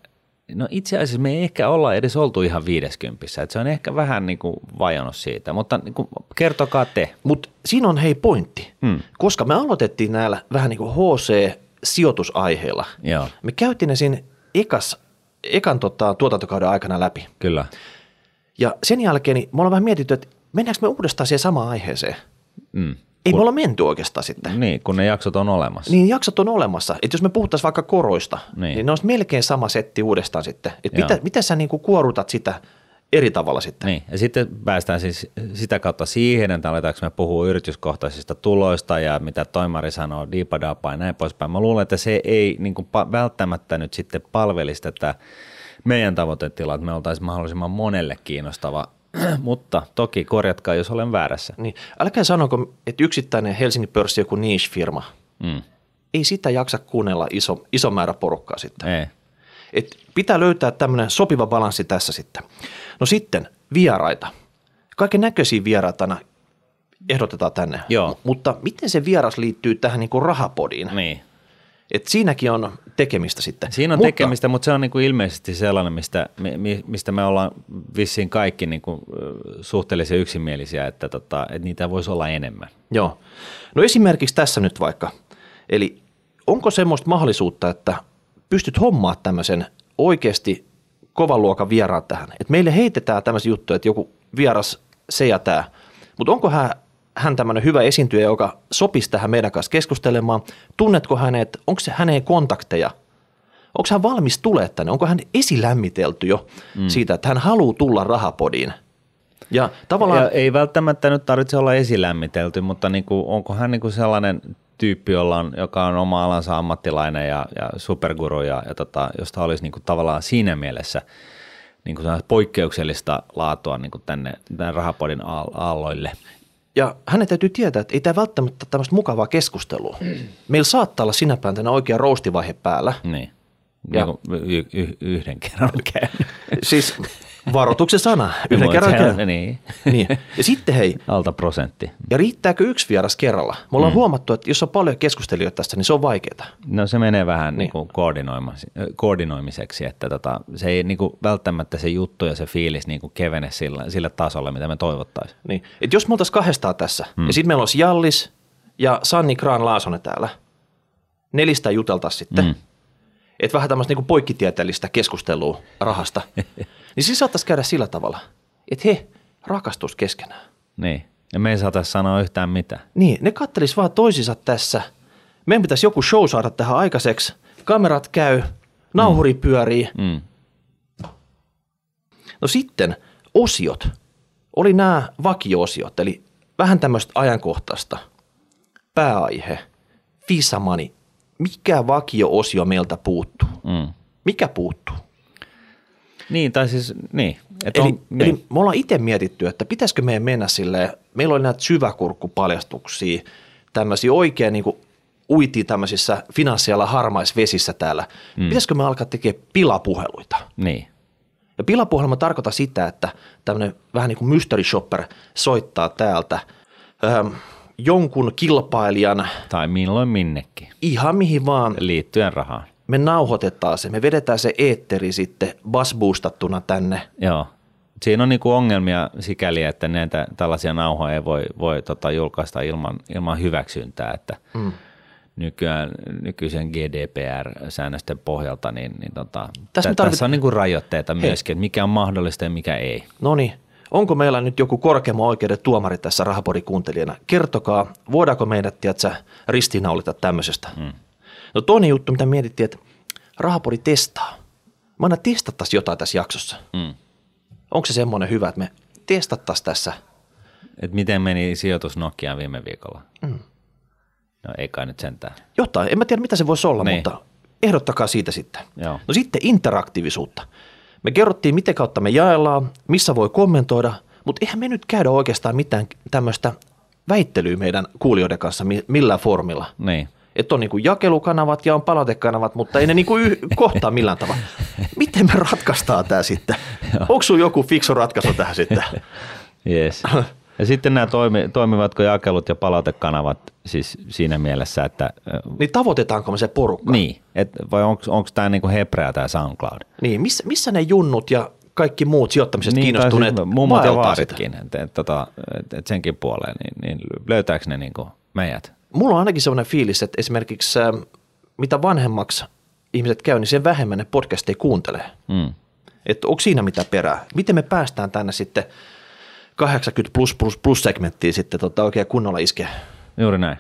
[0.54, 3.94] no itse asiassa me ei ehkä olla edes oltu ihan 50, että se on ehkä
[3.94, 7.14] vähän niin kuin vajonnut siitä, mutta niin kuin, kertokaa te.
[7.22, 8.98] Mutta siinä on hei pointti, Hmm.
[9.18, 12.84] koska me aloitettiin näillä vähän niin kuin HC-sijoitusaiheilla.
[13.02, 14.18] Joo, Me käytiin ne siinä
[14.54, 15.00] ekas,
[15.44, 17.26] ekan tota, tuotantokauden aikana läpi.
[17.38, 17.64] kyllä.
[18.58, 22.16] Ja sen jälkeen niin me ollaan vähän mietitty, että mennäänkö me uudestaan siihen samaan aiheeseen.
[22.72, 22.96] Mm.
[23.26, 24.60] Ei me olla menty oikeastaan sitten.
[24.60, 25.90] Niin, kun ne jaksot on olemassa.
[25.92, 26.96] Niin jaksot on olemassa.
[27.02, 28.86] Että jos me puhuttaisiin vaikka koroista, niin, Niin.
[28.86, 30.72] ne olisi melkein sama setti uudestaan sitten.
[30.84, 32.60] Että mitä, miten sä niin kuin kuorutat sitä
[33.12, 33.86] eri tavalla sitten.
[33.86, 39.18] Niin, ja sitten päästään siis sitä kautta siihen, että aletaanko me puhua yrityskohtaisista tuloista ja
[39.18, 41.50] mitä toimari sanoo, diipadapa ja näin poispäin.
[41.50, 45.14] Mä luulen, että se ei niin kuin välttämättä nyt sitten palvelisi tätä
[45.84, 48.86] meidän tavoitetilaa, että me oltaisiin mahdollisimman monelle kiinnostava,
[49.38, 51.54] mutta toki korjatkaa, jos olen väärässä.
[51.56, 55.02] Niin, älkää sanoko, että yksittäinen Helsingin pörssi joku niche-firma,
[55.42, 55.62] mm.
[56.14, 58.88] ei sitä jaksa kuunnella iso, iso määrä porukkaa sitten.
[58.88, 59.06] Ei.
[59.72, 62.42] Et pitää löytää tämmöinen sopiva balanssi tässä sitten.
[63.00, 64.26] No sitten vieraita.
[64.96, 66.16] Kaiken näköisiä vieraita
[67.08, 67.80] ehdotetaan tänne.
[67.88, 68.10] Joo.
[68.10, 70.90] M- mutta miten se vieras liittyy tähän niin kuin rahapodiin?
[70.92, 71.20] Niin.
[71.92, 73.72] Et siinäkin on tekemistä sitten.
[73.72, 76.28] Siinä on mutta, tekemistä, mutta se on niin kuin ilmeisesti sellainen, mistä,
[76.86, 77.50] mistä me ollaan
[77.96, 79.00] vissiin kaikki niin kuin
[79.60, 82.68] suhteellisen yksimielisiä, että, tota, että niitä voisi olla enemmän.
[82.90, 83.18] Joo.
[83.74, 85.10] No esimerkiksi tässä nyt vaikka.
[85.68, 86.02] Eli
[86.46, 87.94] onko semmoista mahdollisuutta, että
[88.50, 89.66] pystyt hommaa tämmöisen
[89.98, 90.69] oikeasti
[91.20, 92.28] kovan luokan vieraan tähän.
[92.40, 94.78] Et meille heitetään tämmöisiä juttuja, että joku vieras
[95.10, 95.64] se ja tämä.
[96.18, 96.70] Mutta onko hän,
[97.16, 100.42] hän tämmöinen hyvä esiintyjä, joka sopisi tähän meidän kanssa keskustelemaan?
[100.76, 102.90] Tunnetko hänet, onko se hänen kontakteja?
[103.78, 104.92] Onko hän valmis tulee tänne?
[104.92, 106.46] Onko hän esilämmitelty jo
[106.76, 106.88] mm.
[106.88, 108.72] siitä, että hän haluaa tulla rahapodiin?
[109.50, 110.22] Ja, tavallaan...
[110.22, 114.42] ja ei välttämättä nyt tarvitse olla esilämmitelty, mutta niin kuin, onko hän niin kuin sellainen
[114.80, 119.44] tyyppi, jolla on, joka on oma alansa ammattilainen ja, ja superguru, ja, ja tota, josta
[119.44, 121.02] olisi niin kuin tavallaan siinä mielessä
[121.84, 125.20] niin kuin poikkeuksellista laatua niin kuin tänne, tänne rahapodin
[125.54, 126.12] aalloille.
[126.76, 129.98] Ja hänen täytyy tietää, että ei tämä välttämättä tämmöistä mukavaa keskustelua.
[130.48, 132.92] Meillä saattaa olla sinä päivänä oikea roustivaihe päällä.
[133.02, 133.30] Niin.
[133.92, 136.26] Ja, niin y- y- yhden kerran käynyt.
[136.62, 136.94] Siis
[137.52, 138.32] Varoituksen sana.
[138.50, 139.26] Yhden kerran käy.
[139.26, 139.58] Niin.
[139.92, 140.06] niin.
[140.36, 140.96] Ja sitten hei.
[141.08, 141.90] Alta prosentti.
[142.10, 143.56] Ja riittääkö yksi vieras kerralla?
[143.72, 143.94] Me ollaan mm.
[143.94, 146.46] huomattu, että jos on paljon keskustelijoita tästä, niin se on vaikeaa.
[146.66, 147.70] No se menee vähän niin.
[147.74, 153.00] Niin koordinoimiseksi, että tota, se ei niin kuin välttämättä se juttu ja se fiilis niin
[153.00, 155.40] kuin kevene sillä, sillä tasolla, mitä me toivottaisiin.
[155.48, 155.62] Niin.
[155.80, 157.26] Et jos me oltaisiin kahdestaan tässä, mm.
[157.26, 158.32] ja sitten meillä olisi Jallis
[158.78, 160.28] ja Sanni Kraan Laasonen täällä,
[161.32, 162.54] nelistä jutelta sitten, mm.
[163.40, 166.20] että vähän tämmöistä niin poikkitieteellistä keskustelua rahasta.
[166.96, 168.20] Niin siis saattaisi käydä sillä tavalla,
[168.70, 169.06] että he
[169.46, 170.50] rakastus keskenään.
[170.76, 171.04] Niin.
[171.32, 172.82] Ja me ei saataisi sanoa yhtään mitään.
[172.94, 174.82] Niin, ne kattelis vaan toisinsa tässä.
[175.46, 177.34] Meidän pitäisi joku show saada tähän aikaiseksi.
[177.64, 178.42] Kamerat käy,
[178.94, 179.40] nauhuri mm.
[179.40, 179.88] pyörii.
[179.98, 180.20] Mm.
[182.40, 182.96] No sitten
[183.34, 183.88] osiot.
[184.56, 186.24] Oli nämä vakio-osiot, eli
[186.58, 187.98] vähän tämmöistä ajankohtaista.
[188.94, 189.58] Pääaihe,
[190.28, 190.94] fisamani.
[191.38, 193.48] Mikä vakio-osio meiltä puuttuu?
[193.64, 193.92] Mm.
[194.24, 194.96] Mikä puuttuu?
[196.30, 197.36] Niin, tai siis, niin.
[197.64, 198.30] Että eli, on, niin.
[198.30, 203.22] eli me ollaan itse mietitty, että pitäisikö meidän mennä silleen, meillä oli näitä syväkurkkupaljastuksia,
[203.72, 204.76] tämmöisiä oikein niin kuin
[205.30, 208.06] uitiin tämmöisissä finanssialla harmaisvesissä täällä.
[208.36, 208.48] Mm.
[208.48, 210.36] Pitäisikö me alkaa tekemään pilapuheluita?
[210.56, 210.86] Niin.
[211.58, 213.08] Ja pilapuhelma tarkoittaa sitä, että
[213.44, 216.38] tämmöinen vähän niin kuin mystery shopper soittaa täältä
[217.04, 217.26] ähm,
[217.78, 219.28] jonkun kilpailijan.
[219.48, 220.68] Tai milloin minnekin.
[220.82, 221.76] Ihan mihin vaan.
[221.78, 227.02] Liittyen rahaan me nauhoitetaan se, me vedetään se eetteri sitten basboostattuna tänne.
[227.18, 227.46] Joo.
[228.02, 232.96] Siinä on niinku ongelmia sikäli, että näitä tällaisia nauhoja ei voi, voi tota julkaista ilman,
[233.14, 234.72] ilman hyväksyntää, että mm.
[235.36, 240.10] nykyään, nykyisen GDPR-säännösten pohjalta, niin, niin tota, tässä, t- tarvit...
[240.10, 241.22] tässä on niinku rajoitteita Hei.
[241.22, 243.04] myöskin, että mikä on mahdollista ja mikä ei.
[243.20, 243.52] No niin,
[243.90, 247.16] onko meillä nyt joku korkeamman oikeuden tuomari tässä rahapodikuuntelijana?
[247.26, 249.10] Kertokaa, voidaanko meidät, tiedätkö,
[249.48, 250.68] ristiinnaulita tämmöisestä?
[250.76, 250.92] Mm.
[251.54, 252.78] No toinen juttu, mitä mietittiin, että
[253.38, 254.36] rahapori testaa.
[254.98, 256.56] Mä aina testattaisiin jotain tässä jaksossa.
[256.72, 256.94] Mm.
[257.70, 258.70] Onko se semmoinen hyvä, että me
[259.06, 259.92] testattaisiin tässä?
[260.82, 263.02] Et miten meni sijoitus Nokiaan viime viikolla?
[263.22, 263.38] Mm.
[264.48, 265.34] No ei kai nyt sentään.
[265.56, 266.96] Jotain, en mä tiedä mitä se voisi olla, niin.
[266.96, 267.20] mutta
[267.62, 268.62] ehdottakaa siitä sitten.
[268.76, 269.00] Joo.
[269.08, 270.46] No sitten interaktiivisuutta.
[271.02, 273.92] Me kerrottiin, miten kautta me jaellaan, missä voi kommentoida,
[274.24, 276.52] mutta eihän me nyt käydä oikeastaan mitään tämmöistä
[277.08, 279.66] väittelyä meidän kuulijoiden kanssa millään formilla.
[279.78, 283.38] Niin että on niin kuin jakelukanavat ja on palautekanavat, mutta ei ne niin kuin yh-
[283.56, 284.40] kohtaa millään tavalla.
[284.96, 286.56] Miten me ratkaistaan tämä sitten?
[287.00, 288.84] Onko sinulla joku fiksu ratkaisu tähän sitten?
[289.70, 290.02] Yes.
[290.58, 295.10] Ja sitten nämä toimi, toimivatko jakelut ja palautekanavat siis siinä mielessä, että...
[295.58, 296.92] Niin tavoitetaanko me se porukka?
[296.92, 299.80] Niin, et, vai onko tämä niinku Hebrea tai SoundCloud?
[300.02, 304.54] Niin, missä, missä ne junnut ja kaikki muut sijoittamisesta niin, kiinnostuneet siis mummot ja vaaritkin,
[304.62, 305.26] että et, tota,
[305.58, 308.72] et, et senkin puoleen, niin, niin löytääkö ne niinku meidät?
[308.94, 310.88] Mulla on ainakin sellainen fiilis, että esimerkiksi äh,
[311.56, 312.44] mitä vanhemmaksi
[312.94, 315.10] ihmiset käy, niin sen vähemmän ne podcasteja kuuntelee.
[315.28, 315.54] Mm.
[316.06, 317.26] Että onko siinä mitä perää?
[317.34, 318.64] Miten me päästään tänne sitten
[319.56, 322.68] 80 plus plus plus segmenttiin sitten tota oikein kunnolla iske?
[323.16, 323.58] Juuri näin.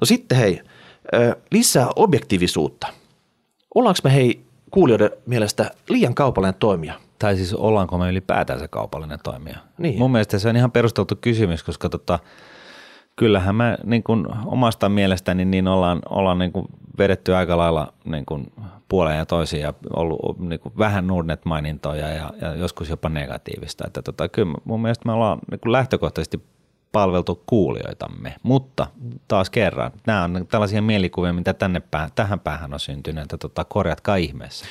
[0.00, 0.62] No sitten hei,
[1.50, 2.86] lisää objektiivisuutta.
[3.74, 6.94] Ollaanko me hei kuulijoiden mielestä liian kaupallinen toimija?
[7.18, 9.58] Tai siis ollaanko me ylipäätään se kaupallinen toimija?
[9.78, 9.98] Niin.
[9.98, 12.18] Mun mielestä se on ihan perusteltu kysymys, koska tota,
[13.18, 16.66] kyllähän me niin kuin omasta mielestäni niin ollaan, ollaan niin kuin
[16.98, 18.52] vedetty aika lailla niin kuin
[18.88, 23.84] puoleen ja toisiin ja ollut niin kuin vähän Nordnet-mainintoja ja, ja joskus jopa negatiivista.
[23.86, 26.42] Että tota, kyllä mun mielestä me ollaan niin kuin lähtökohtaisesti
[26.92, 28.86] palveltu kuulijoitamme, mutta
[29.28, 33.64] taas kerran, nämä on tällaisia mielikuvia, mitä tänne pää, tähän päähän on syntynyt, että tota,
[33.64, 34.66] korjatkaa ihmeessä.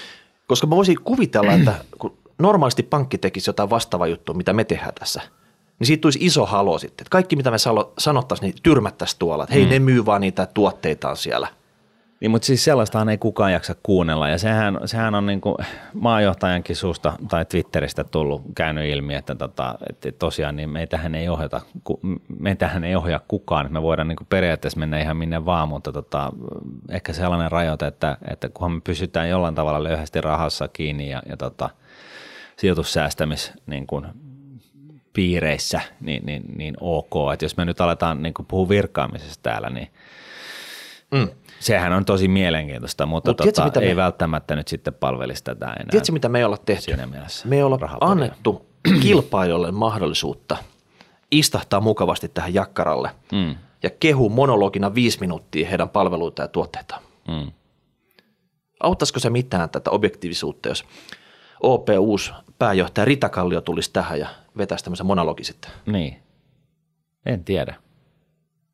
[0.48, 4.94] Koska mä voisin kuvitella, että kun normaalisti pankki tekisi jotain vastaavaa juttua, mitä me tehdään
[5.00, 5.22] tässä,
[5.80, 7.04] niin siitä tulisi iso halo sitten.
[7.04, 7.58] Että kaikki, mitä me
[7.98, 9.70] sanottaisiin, niin tyrmättäisiin tuolla, että hei, mm.
[9.70, 11.48] ne myy vaan niitä tuotteitaan siellä.
[12.20, 15.56] Niin, mutta siis sellaistahan ei kukaan jaksa kuunnella ja sehän, sehän on niin kuin
[15.94, 21.62] maajohtajankin suusta tai Twitteristä tullut käynyt ilmi, että, tota, että tosiaan niin meitähän ei, ohjata,
[22.40, 23.74] meitähän ei ohjaa kukaan.
[23.74, 26.34] Me voidaan niin kuin periaatteessa mennä ihan minne vaan, mutta tota,
[26.90, 31.38] ehkä sellainen rajoite, että, että kunhan me pysytään jollain tavalla löyhästi rahassa kiinni ja, ja
[31.38, 31.70] tota,
[32.56, 34.08] sijoitussäästämis niin kuin
[35.18, 37.14] piireissä, niin, niin, niin ok.
[37.34, 39.88] Että jos me nyt aletaan niin puhua virkaamisesta täällä, niin
[41.12, 41.28] mm
[41.60, 44.02] Sehän on tosi mielenkiintoista, mutta Mut tota, tiedätkö, mitä ei me...
[44.02, 45.88] välttämättä nyt sitten palvelisi tätä enää.
[45.92, 46.96] Tiedätkö, mitä me ei olla tehty?
[47.46, 48.66] Me ei olla annettu
[49.02, 50.58] kilpailijoille mahdollisuutta
[51.32, 53.56] istahtaa mukavasti tähän jakkaralle mm.
[53.84, 57.02] ja kehu monologina viisi minuuttia heidän palveluita ja tuotteita.
[57.28, 57.52] Mm.
[58.80, 60.86] Auttaisiko se mitään tätä objektiivisuutta, jos
[61.64, 65.72] OP uusi pääjohtaja Rita Kallio tulisi tähän ja vetäisi tämmöisen monologi sitten?
[65.86, 66.18] Niin.
[67.26, 67.76] En tiedä.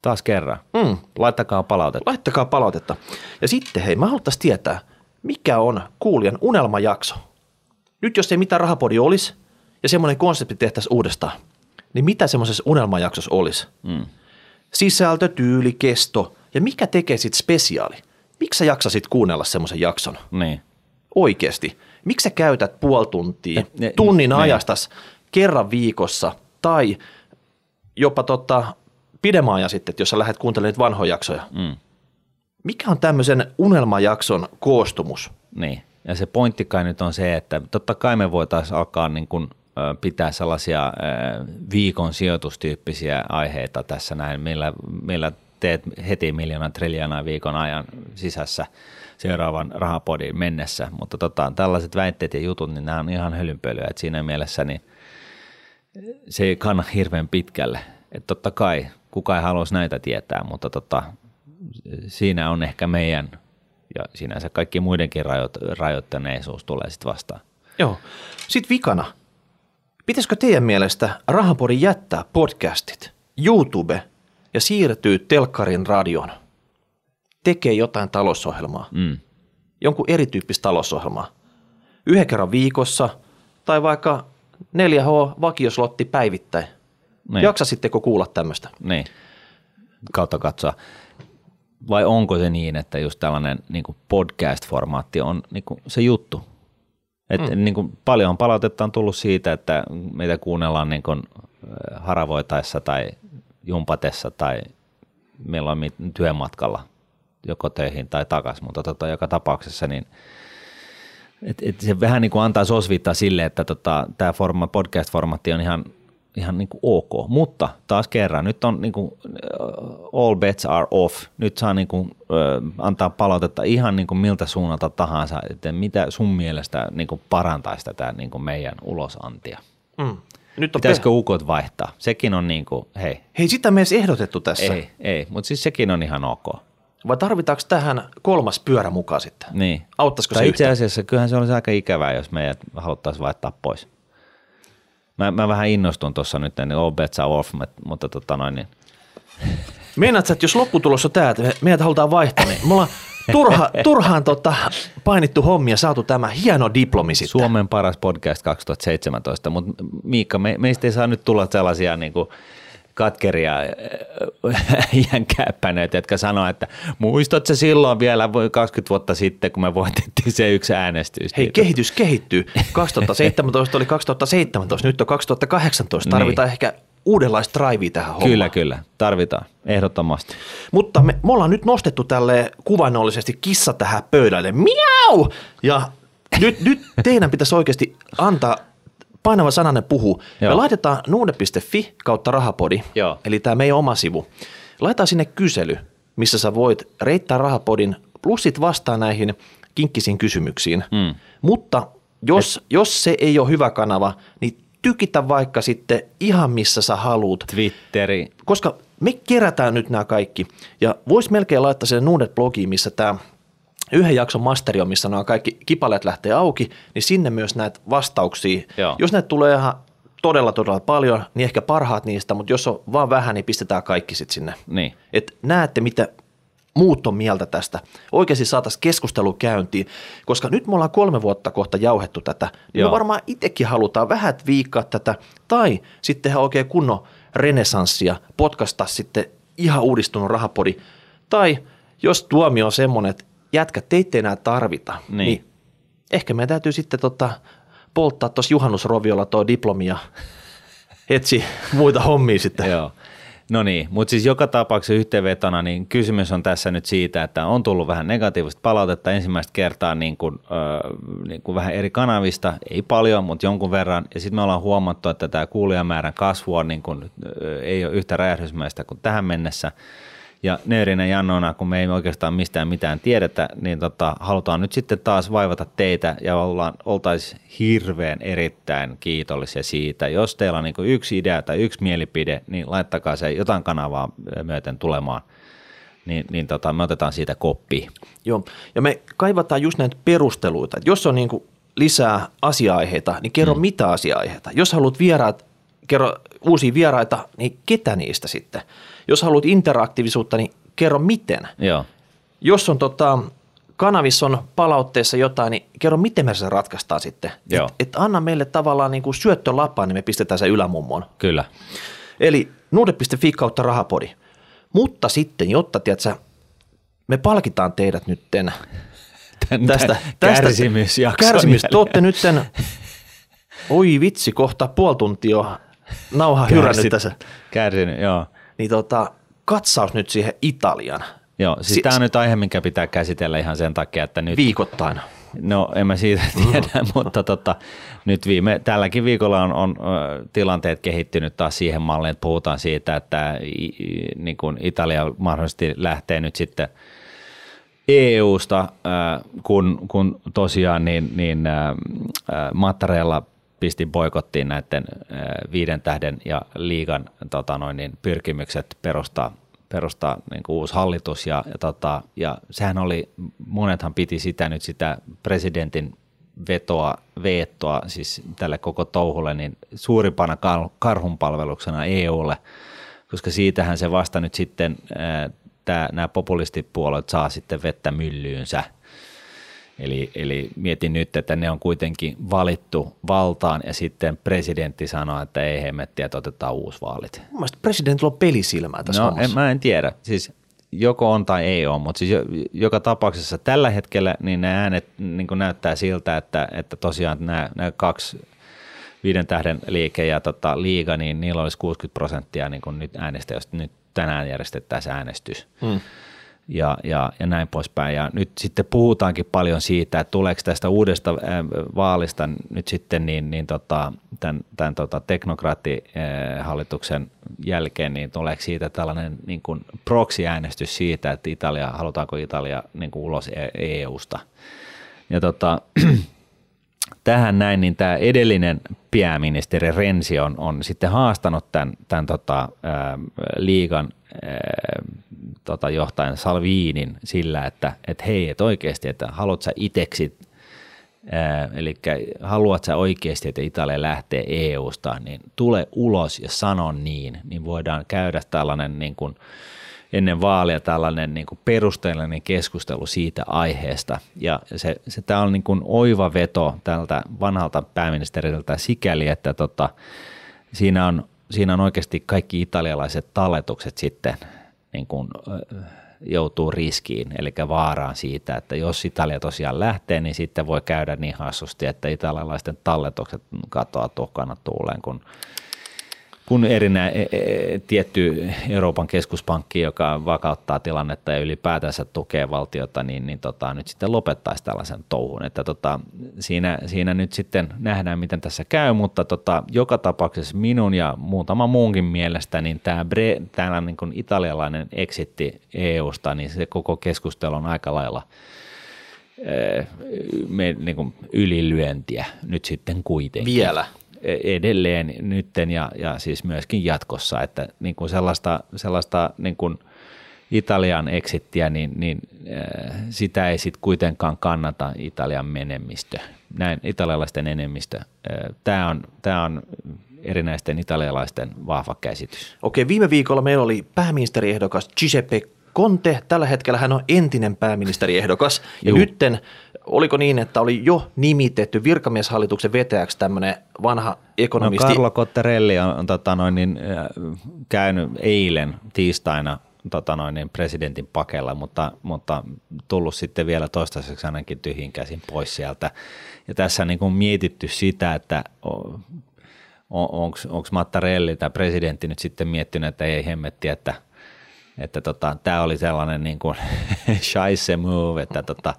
[0.02, 0.60] Taas kerran.
[0.74, 0.98] Mm.
[1.18, 2.10] Laittakaa palautetta.
[2.10, 2.96] Laittakaa palautetta.
[3.42, 4.80] Ja sitten hei, mä haluaisin tietää,
[5.24, 7.16] mikä on kuulijan unelmajakso.
[8.02, 9.34] Nyt jos ei mitään rahapodi olisi
[9.84, 11.38] ja semmoinen konsepti tehtäisiin uudestaan,
[11.94, 13.68] niin mitä semmoisessa unelmajaksossa olisi?
[13.84, 14.06] Mm.
[14.74, 17.96] Sisältö, tyyli, kesto ja mikä tekee sitten spesiaali?
[18.40, 20.18] Miksi sä jaksasit kuunnella semmoisen jakson?
[20.32, 20.62] Niin.
[21.16, 21.78] Oikeasti.
[22.06, 24.90] Miksi sä käytät puoli tuntia, ne, ne, tunnin ne, ajastas
[25.32, 26.98] kerran viikossa tai
[27.96, 28.74] jopa tota,
[29.22, 31.44] pidemmän ajan sitten, jos sä lähdet kuuntelemaan vanhoja jaksoja.
[31.52, 31.76] Mm.
[32.64, 35.32] Mikä on tämmöisen unelmajakson koostumus?
[35.56, 39.28] Niin, ja se pointti kai nyt on se, että totta kai me voitaisiin alkaa niin
[39.28, 39.50] kuin
[40.02, 40.94] pitää sellaisia
[41.72, 47.86] viikon sijoitustyyppisiä aiheita tässä näin, millä, millä teet heti miljoonan triljoonaa viikon ajan
[48.16, 48.66] sisässä
[49.18, 54.00] seuraavan rahapodin mennessä, mutta tota, tällaiset väitteet ja jutut, niin nämä on ihan hölynpölyä, että
[54.00, 54.82] siinä mielessä niin
[56.30, 57.80] se ei kanna hirveän pitkälle.
[58.12, 61.04] Että totta kai kuka ei haluaisi näitä tietää, mutta tota,
[62.08, 63.30] siinä on ehkä meidän
[63.96, 67.42] ja sinänsä kaikki muidenkin rajoit, rajoittaneisuus tulee sitten vastaan.
[67.80, 67.98] Joo.
[68.48, 69.06] Sitten vikana.
[70.06, 73.12] Pitäisikö teidän mielestä Rahapodin jättää podcastit,
[73.46, 74.04] YouTube
[74.54, 76.32] ja siirtyy telkkarin radion?
[77.44, 78.88] Tekee jotain talousohjelmaa.
[78.92, 79.18] Mm.
[79.82, 81.28] Jonkun erityyppistä talousohjelmaa.
[82.06, 83.10] Yhden kerran viikossa
[83.66, 84.26] tai vaikka
[84.78, 86.68] 4H vakioslotti päivittäin–
[87.30, 87.44] niin.
[87.44, 88.70] Jaksasitteko kuulla tämmöistä?
[88.80, 89.06] Niin,
[90.14, 90.74] kautta katsoa.
[91.90, 96.42] Vai onko se niin, että just tällainen niin podcast-formaatti on niin se juttu?
[97.30, 97.64] Et, mm.
[97.64, 101.24] niin kuin, paljon palautetta on tullut siitä, että meitä kuunnellaan niin kuin,
[101.96, 103.10] haravoitaessa tai
[103.64, 104.62] jumpatessa tai
[105.46, 106.84] milloin työmatkalla
[107.48, 110.06] joko töihin tai takaisin, mutta tota, joka tapauksessa niin
[111.44, 115.62] et, et se vähän niin kuin antaa sosviittaa sille, että tota, tämä forma, podcast-formaatti on
[115.62, 115.84] ihan
[116.38, 117.30] ihan niin kuin ok.
[117.30, 119.12] Mutta taas kerran, nyt on niin kuin,
[120.14, 121.26] all bets are off.
[121.38, 122.12] Nyt saa niin kuin,
[122.78, 127.86] antaa palautetta ihan niin kuin miltä suunnalta tahansa, että mitä sun mielestä niin kuin parantaisi
[127.86, 129.60] tätä niin kuin meidän ulosantia.
[129.98, 130.18] Mm.
[130.58, 131.92] Nyt on Pitäisikö pe- ukot vaihtaa?
[131.98, 133.20] Sekin on niin kuin, hei.
[133.38, 134.74] Hei, sitä me ehdotettu tässä.
[134.74, 136.46] Ei, ei mutta siis sekin on ihan ok.
[137.08, 139.50] Vai tarvitaanko tähän kolmas pyörä mukaan sitten?
[139.52, 139.82] Niin.
[139.98, 143.88] Auttaisiko tai se itse asiassa kyllähän se olisi aika ikävää, jos meidät haluttaisiin vaihtaa pois.
[145.18, 147.54] Mä, mä vähän innostun tuossa nyt, niin all bets are off,
[147.86, 148.68] mutta tota noin niin.
[149.96, 152.90] Meinaat että jos lopputulos on tämä, että meidät halutaan vaihtaa, niin me ollaan
[153.32, 154.54] turha, turhaan tota,
[155.04, 157.32] painittu hommia, saatu tämä hieno diplomi sitten.
[157.32, 162.28] Suomen paras podcast 2017, mutta Miikka, me, meistä ei saa nyt tulla sellaisia niin kuin–
[162.94, 163.54] katkeria
[165.12, 166.68] jänkääppäneet, jotka sanoo, että
[167.00, 171.38] muistatko silloin vielä 20 vuotta sitten, kun me voitettiin se yksi äänestys.
[171.38, 172.46] Hei, kehitys kehittyy.
[172.74, 176.10] 2017 oli 2017, nyt on 2018.
[176.10, 176.52] Tarvitaan niin.
[176.52, 176.74] ehkä
[177.06, 178.32] uudenlaista drivea tähän hommaan.
[178.32, 178.80] Kyllä, kyllä.
[178.98, 179.46] Tarvitaan.
[179.66, 180.36] Ehdottomasti.
[180.72, 184.52] Mutta me, me ollaan nyt nostettu tälle kuvainnollisesti kissa tähän pöydälle.
[184.52, 185.30] Miau!
[185.64, 185.82] Ja
[186.40, 188.58] nyt, nyt teidän pitäisi oikeasti antaa
[189.24, 190.24] painava sananen puhuu.
[190.42, 190.52] Joo.
[190.52, 193.20] Me laitetaan nuude.fi kautta rahapodi, Joo.
[193.26, 194.28] eli tämä meidän oma sivu.
[194.82, 195.78] Laitetaan sinne kysely,
[196.16, 199.34] missä sä voit reittää rahapodin, plussit vastaa näihin
[199.76, 200.84] kinkkisiin kysymyksiin.
[200.92, 201.16] Mm.
[201.42, 201.88] Mutta
[202.28, 202.64] jos, Et...
[202.70, 207.44] jos se ei ole hyvä kanava, niin tykitä vaikka sitten ihan missä sä haluut.
[207.52, 208.28] Twitteri.
[208.46, 210.48] Koska me kerätään nyt nämä kaikki.
[210.82, 213.16] Ja vois melkein laittaa sen Nuudet-blogiin, missä tämä
[213.92, 218.62] yhden jakson masteri on, missä nämä kaikki kipaleet lähtee auki, niin sinne myös näitä vastauksia.
[218.78, 218.96] Joo.
[219.00, 219.74] Jos näitä tulee ihan
[220.22, 224.16] todella todella paljon, niin ehkä parhaat niistä, mutta jos on vaan vähän, niin pistetään kaikki
[224.16, 224.54] sitten sinne.
[224.68, 224.94] Niin.
[225.14, 226.08] Et näette, mitä
[226.76, 227.80] muut on mieltä tästä.
[228.12, 229.88] Oikeasti saataisiin keskustelu käyntiin,
[230.26, 232.90] koska nyt me ollaan kolme vuotta kohta jauhettu tätä, niin Joo.
[232.90, 235.16] me varmaan itsekin halutaan vähän viikkaa tätä,
[235.48, 237.04] tai sitten tehdä oikein kunnon
[237.36, 239.26] renesanssia, podcastaa sitten
[239.58, 240.76] ihan uudistunut rahapodi,
[241.30, 241.58] tai
[242.04, 245.46] jos tuomio on semmoinen, että jätkä, teitä ei enää tarvita, niin, niin
[246.12, 247.30] ehkä meidän täytyy sitten tota,
[247.94, 249.98] polttaa tuossa juhannusroviolla tuo diplomi ja
[251.10, 252.72] etsi muita hommia sitten.
[252.72, 252.92] Joo.
[253.52, 257.64] No niin, mutta siis joka tapauksessa yhteenvetona, niin kysymys on tässä nyt siitä, että on
[257.64, 260.92] tullut vähän negatiivista palautetta ensimmäistä kertaa niin kuin, äh,
[261.28, 264.06] niin kuin vähän eri kanavista, ei paljon, mutta jonkun verran.
[264.14, 267.12] Ja sitten me ollaan huomattu, että tämä kuulijamäärän kasvu on niin kuin, äh,
[267.62, 269.72] ei ole yhtä räjähdysmäistä kuin tähän mennessä–
[270.44, 275.00] ja Neerinen Jannona, kun me ei oikeastaan mistään mitään tiedetä, niin tota, halutaan nyt sitten
[275.00, 280.08] taas vaivata teitä ja ollaan, oltaisiin hirveän erittäin kiitollisia siitä.
[280.08, 284.12] Jos teillä on niin yksi idea tai yksi mielipide, niin laittakaa se jotain kanavaa
[284.44, 285.22] myöten tulemaan.
[286.06, 287.88] Niin, niin tota, me otetaan siitä koppi.
[288.26, 290.78] Joo, ja me kaivataan just näitä perusteluita.
[290.86, 291.44] Jos on niin kuin
[291.76, 293.62] lisää asia-aiheita, niin kerro mm.
[293.62, 294.50] mitä asia-aiheita.
[294.54, 295.46] Jos haluat vieraat,
[295.88, 298.62] kerro uusia vieraita, niin ketä niistä sitten–
[299.08, 301.48] jos haluat interaktiivisuutta, niin kerro miten.
[301.58, 301.86] Joo.
[302.42, 303.20] Jos on tota,
[303.78, 307.32] kanavissa on palautteessa jotain, niin kerro miten me se ratkaistaan sitten.
[307.50, 307.68] Joo.
[307.68, 311.06] Et, et anna meille tavallaan niin kuin syöttölapaan, niin me pistetään se ylämummoon.
[311.18, 311.44] Kyllä.
[312.20, 314.10] Eli nuude.fi kautta rahapodi.
[314.74, 316.16] Mutta sitten, jotta tiedätkö,
[317.08, 318.54] me palkitaan teidät nytten
[319.50, 321.62] Tän, tästä, tästä kärsimysjakson kärsimys.
[321.62, 322.42] Te olette nytten,
[323.70, 325.60] oi vitsi, kohta puoli tuntia
[326.16, 327.12] nauha hyrännyt tässä.
[327.52, 328.26] Kärsinyt, joo
[328.58, 329.12] niin tota,
[329.46, 331.04] katsaus nyt siihen Italian.
[331.40, 334.38] Joo, siis si- tämä on nyt aihe, minkä pitää käsitellä ihan sen takia, että nyt...
[334.38, 335.00] Viikoittain.
[335.42, 336.88] No en mä siitä tiedä, mm.
[336.96, 337.56] mutta tota,
[338.06, 339.76] nyt viime, tälläkin viikolla on, on
[340.34, 343.40] tilanteet kehittynyt taas siihen malliin, että puhutaan siitä, että
[344.16, 346.68] niin kuin Italia mahdollisesti lähtee nyt sitten
[347.88, 348.70] EU-sta,
[349.44, 351.44] kun, kun tosiaan niin, niin
[352.54, 353.24] Mattareella
[353.64, 354.84] pisti boikottiin näiden
[355.52, 359.38] viiden tähden ja liigan tota noin, niin pyrkimykset perustaa,
[359.70, 361.28] perustaa niin kuin uusi hallitus.
[361.28, 363.10] Ja, ja, tota, ja sehän oli,
[363.48, 365.98] monethan piti sitä nyt sitä presidentin
[366.48, 370.38] vetoa, veettoa siis tälle koko touhulle, niin suurimpana
[370.80, 372.38] karhunpalveluksena EUlle,
[373.12, 374.78] koska siitähän se vasta nyt sitten
[375.92, 378.64] nämä populistipuolueet saa sitten vettä myllyynsä–
[379.80, 385.44] Eli, eli mietin nyt, että ne on kuitenkin valittu valtaan ja sitten presidentti sanoo, että
[385.44, 387.22] ei hemmettiä, että otetaan uusi vaalit.
[387.32, 389.92] Mielestäni presidentillä on pelisilmää tässä No en, mä en tiedä.
[390.02, 390.32] Siis
[390.72, 392.12] joko on tai ei ole, mutta siis
[392.54, 397.72] joka tapauksessa tällä hetkellä niin ne äänet niin näyttää siltä, että, että tosiaan nämä, nämä
[397.72, 398.28] kaksi
[399.04, 403.58] viiden tähden liike ja tota, liiga, niin niillä olisi 60 prosenttia niin nyt äänestäjistä.
[403.58, 405.48] Nyt tänään järjestettäisiin äänestys.
[405.62, 405.80] Hmm
[406.48, 407.96] ja, ja, ja näin poispäin.
[407.96, 411.14] Ja nyt sitten puhutaankin paljon siitä, että tuleeko tästä uudesta
[411.76, 417.12] vaalista nyt sitten niin, niin tota, tämän, tämän tota teknokraattihallituksen
[417.46, 423.04] jälkeen, niin tuleeko siitä tällainen niin kuin proxy-äänestys siitä, että Italia, halutaanko Italia niin kuin
[423.04, 424.20] ulos EU-sta.
[425.10, 425.62] Ja tota,
[427.04, 433.00] tähän näin, niin tämä edellinen pääministeri Rensi on, on sitten haastanut tämän, tämän tota, ää,
[433.38, 433.90] liigan
[434.24, 434.40] ää,
[435.44, 440.18] tota, johtajan Salviinin sillä, että et hei, että oikeasti, että haluat sä iteksi,
[441.12, 441.74] ää, eli
[442.22, 447.86] haluat sä oikeasti, että Italia lähtee EU-sta, niin tule ulos ja sano niin, niin voidaan
[447.88, 449.16] käydä tällainen niin kuin,
[449.94, 454.00] ennen vaalia tällainen niin kuin perusteellinen keskustelu siitä aiheesta.
[454.16, 459.70] Ja se, se tämä on niin kuin oiva veto tältä vanhalta pääministeriltä sikäli, että tota,
[460.54, 464.18] siinä, on, siinä on oikeasti kaikki italialaiset talletukset sitten
[464.74, 465.08] niin kuin,
[466.06, 471.16] joutuu riskiin, eli vaaraan siitä, että jos Italia tosiaan lähtee, niin sitten voi käydä niin
[471.16, 475.02] hassusti, että italialaisten talletukset katoaa tuhkana tuuleen, kun
[476.26, 483.08] kun erinä, e, e, tietty Euroopan keskuspankki, joka vakauttaa tilannetta ja ylipäätänsä tukee valtiota, niin,
[483.08, 485.26] niin tota, nyt sitten lopettaisi tällaisen touhun.
[485.26, 485.80] Että tota,
[486.20, 491.48] siinä, siinä nyt sitten nähdään, miten tässä käy, mutta tota, joka tapauksessa minun ja muutama
[491.48, 497.46] muunkin mielestä, niin tämä bre, tämä niin italialainen exitti EUsta, niin se koko keskustelu on
[497.46, 498.02] aika lailla
[500.28, 503.36] me, niin kuin ylilyöntiä nyt sitten kuitenkin.
[503.36, 503.66] Vielä.
[504.24, 509.60] Edelleen nytten ja, ja siis myöskin jatkossa, että niin kuin sellaista, sellaista niin kuin
[510.32, 512.00] Italian exittiä, niin, niin
[512.32, 515.98] äh, sitä ei sitten kuitenkaan kannata Italian enemmistö,
[516.38, 517.78] näin italialaisten enemmistö.
[517.78, 519.42] Äh, tämä on, tämä on
[520.04, 522.38] erinäisten italialaisten vahva käsitys.
[522.42, 525.22] Okei, viime viikolla meillä oli pääministeriehdokas Giuseppe
[525.56, 528.42] Conte, tällä hetkellä hän on entinen pääministeriehdokas.
[528.64, 529.20] Ja nytten,
[529.66, 534.64] oliko niin, että oli jo nimitetty virkamieshallituksen vetäjäksi tämmöinen vanha ekonomisti?
[534.64, 537.18] No Carlo Cottarelli on, on tota noin, niin, äh,
[537.50, 539.40] käynyt eilen tiistaina
[539.72, 542.24] tota noin, niin presidentin pakella, mutta, mutta
[542.68, 545.72] tullut sitten vielä toistaiseksi ainakin tyhjin käsin pois sieltä.
[546.28, 548.24] Ja tässä on niin kuin mietitty sitä, että
[549.70, 553.74] onko Mattarelli tai presidentti nyt sitten miettinyt, että ei hemmetti, että,
[554.58, 556.36] että tota, tämä oli sellainen niin kuin
[557.02, 558.54] scheisse move, että tota,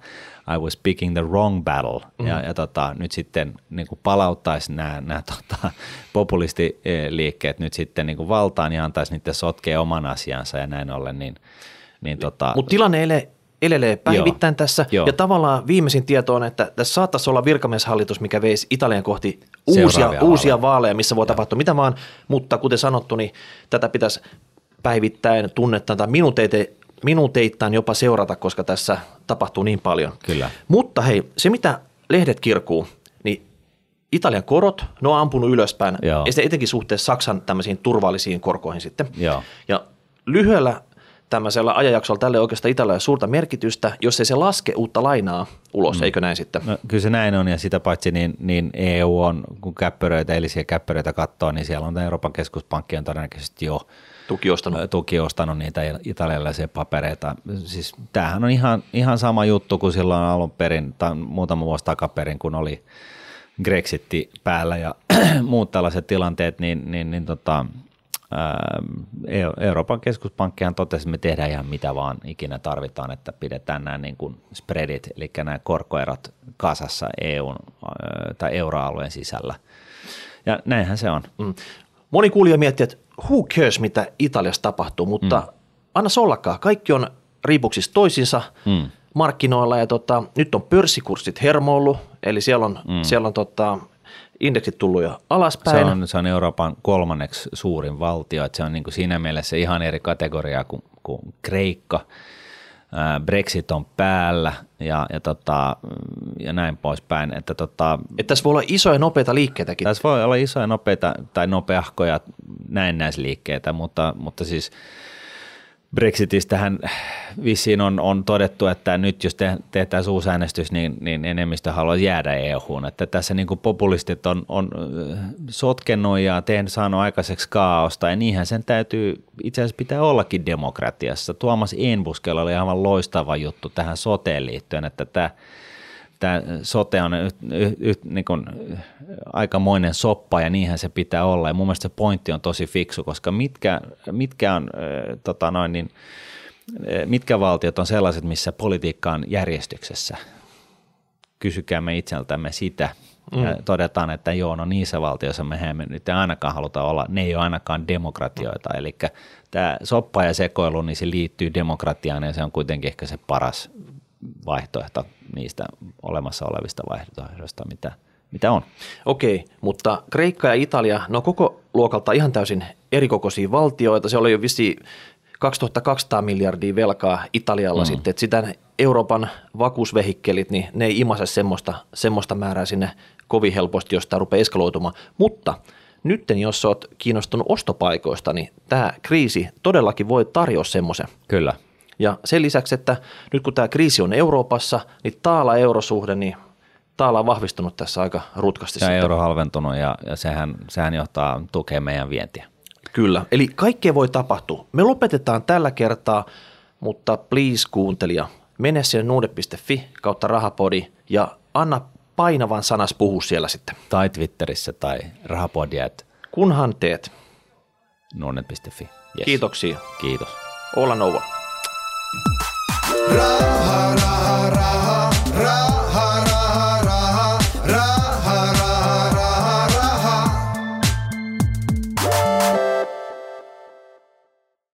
[0.53, 1.99] I was picking the wrong battle.
[2.19, 2.27] Mm.
[2.27, 5.71] Ja, ja tota, nyt sitten niin kuin palauttaisi nämä, nämä tota,
[6.13, 11.19] populistiliikkeet nyt sitten niin kuin valtaan ja antaisi niiden sotkea oman asiansa ja näin ollen.
[11.19, 11.35] Niin,
[12.01, 13.29] niin tota, Mutta tilanne ele,
[13.61, 14.57] elelee päivittäin Joo.
[14.57, 15.07] tässä Joo.
[15.07, 20.11] ja tavallaan viimeisin tieto on, että tässä saattaisi olla virkamieshallitus, mikä veisi Italian kohti uusia,
[20.21, 21.27] uusia vaaleja, missä voi Joo.
[21.27, 21.95] tapahtua mitä vaan,
[22.27, 23.33] mutta kuten sanottu, niin
[23.69, 24.21] tätä pitäisi
[24.83, 26.57] päivittäin tunnetta tai minuuteita
[27.05, 30.13] minuuteittain jopa seurata, koska tässä tapahtuu niin paljon.
[30.25, 30.49] Kyllä.
[30.67, 32.87] Mutta hei, se mitä lehdet kirkuu,
[33.23, 33.45] niin
[34.11, 36.25] Italian korot, ne on ampunut ylöspäin, Joo.
[36.25, 39.07] ja sitten etenkin suhteessa Saksan tämmöisiin turvallisiin korkoihin sitten.
[39.17, 39.43] Joo.
[39.67, 39.83] Ja
[40.25, 40.81] lyhyellä
[41.29, 46.03] tämmöisellä ajanjaksolla tälle oikeastaan Italialle suurta merkitystä, jos ei se laske uutta lainaa ulos, mm.
[46.03, 46.61] eikö näin sitten?
[46.65, 50.63] No, kyllä se näin on, ja sitä paitsi niin, niin EU on, kun käppöröitä, elisiä
[50.63, 53.81] käppöröitä katsoo, niin siellä on Euroopan keskuspankki on todennäköisesti jo
[54.27, 54.89] Tuki ostanut.
[54.89, 57.35] Tuki ostanut niitä italialaisia papereita.
[57.65, 62.39] Siis tämähän on ihan, ihan sama juttu kuin silloin alun perin, tai muutama vuosi takaperin,
[62.39, 62.83] kun oli
[63.63, 64.95] Grexitti päällä ja
[65.43, 67.65] muut tällaiset tilanteet, niin, niin, niin tota,
[69.59, 74.17] Euroopan keskuspankkihan totesi, että me tehdään ihan mitä vaan ikinä tarvitaan, että pidetään nämä niin
[74.17, 77.55] kuin spreadit, eli nämä korkoerot kasassa EUn
[78.37, 79.55] tai euroalueen sisällä.
[80.45, 81.21] Ja näinhän se on.
[81.37, 81.53] Mm.
[82.11, 85.53] Moni kuulija miettii, että who cares, mitä Italiassa tapahtuu, mutta mm.
[85.95, 86.59] anna sollakaan.
[86.59, 87.07] Kaikki on
[87.45, 88.89] riipuksissa toisinsa mm.
[89.13, 93.03] markkinoilla ja tota, nyt on pörssikurssit hermoillut, eli siellä on, mm.
[93.03, 93.77] siellä on tota,
[94.39, 95.77] indeksit tullut jo alaspäin.
[95.77, 99.57] Se on, se on Euroopan kolmanneksi suurin valtio, että se on niin kuin siinä mielessä
[99.57, 101.99] ihan eri kategoria kuin, kuin Kreikka–
[103.25, 105.75] Brexit on päällä ja, ja, tota,
[106.39, 107.37] ja näin poispäin.
[107.37, 109.85] Että tota, että tässä voi olla isoja nopeita liikkeitäkin.
[109.85, 112.19] Tässä voi olla isoja nopeita tai nopeahkoja
[112.69, 114.71] näennäisliikkeitä, mutta, mutta siis–
[115.95, 116.79] Brexitistähän
[117.43, 121.95] vissiin on, on todettu, että nyt jos te, tehdään uusi äänestys, niin, niin enemmistö haluaa
[121.95, 122.85] jäädä EU:hun.
[122.85, 124.69] Että tässä niin kuin populistit on, on
[125.49, 131.33] sotkennut ja tehnyt, saanut aikaiseksi kaaosta, ja niinhän sen täytyy itse asiassa pitää ollakin demokratiassa.
[131.33, 135.29] Tuomas Enbuskella oli aivan loistava juttu tähän soteen liittyen, että tämä
[136.19, 138.45] tämä sote on yh, yh, yh, niin kuin
[139.33, 141.47] aikamoinen soppa ja niinhän se pitää olla.
[141.47, 145.71] Ja mun mielestä se pointti on tosi fiksu, koska mitkä, mitkä on äh, tota noin,
[145.71, 145.89] niin,
[146.71, 150.17] äh, mitkä valtiot on sellaiset, missä politiikka on järjestyksessä?
[151.39, 152.89] Kysykäämme itseltämme sitä.
[153.35, 153.43] Mm.
[153.43, 157.35] Ja todetaan, että joo, no niissä valtioissa me emme nyt ainakaan haluta olla, ne ei
[157.35, 158.69] ole ainakaan demokratioita.
[158.77, 158.95] Eli
[159.51, 163.69] tämä soppa ja sekoilu, niin se liittyy demokratiaan ja se on kuitenkin ehkä se paras
[164.45, 165.65] vaihtoehto niistä
[166.01, 167.91] olemassa olevista vaihtoehdoista, mitä,
[168.31, 168.61] mitä on.
[169.05, 174.09] Okei, mutta Kreikka ja Italia, ne on koko luokalta ihan täysin erikokoisia valtioita.
[174.09, 174.75] Se oli jo vissi
[175.39, 177.85] 2200 miljardia velkaa Italialla mm.
[177.85, 182.91] sitten, että sitä Euroopan vakuusvehikkelit, niin ne ei imase semmoista, semmoista määrää sinne
[183.27, 184.93] kovin helposti, jos tämä rupeaa eskaloitumaan.
[185.17, 185.53] Mutta
[186.03, 191.07] nyt jos olet kiinnostunut ostopaikoista, niin tämä kriisi todellakin voi tarjoa semmoisen.
[191.27, 191.53] Kyllä.
[191.99, 192.97] Ja sen lisäksi, että
[193.33, 196.35] nyt kun tämä kriisi on Euroopassa, niin taala-eurosuhde, niin
[196.97, 198.79] taala on vahvistunut tässä aika rutkasti.
[198.79, 198.99] Ja sitten.
[199.01, 202.47] euro halventunut ja, ja sehän, sehän johtaa tukea meidän vientiä.
[202.93, 204.65] Kyllä, eli kaikkea voi tapahtua.
[204.71, 206.25] Me lopetetaan tällä kertaa,
[206.79, 208.27] mutta please kuuntelija,
[208.57, 211.81] mene sinne nuude.fi kautta rahapodi ja anna
[212.15, 213.75] painavan sanas puhu siellä sitten.
[213.89, 215.89] Tai Twitterissä tai rahapodia.
[216.31, 217.11] Kunhan teet.
[218.13, 218.83] Nuude.fi.
[218.83, 219.25] Yes.
[219.25, 219.77] Kiitoksia.
[220.01, 220.29] Kiitos.
[220.75, 221.34] Olla Nova.
[223.09, 224.04] Rahara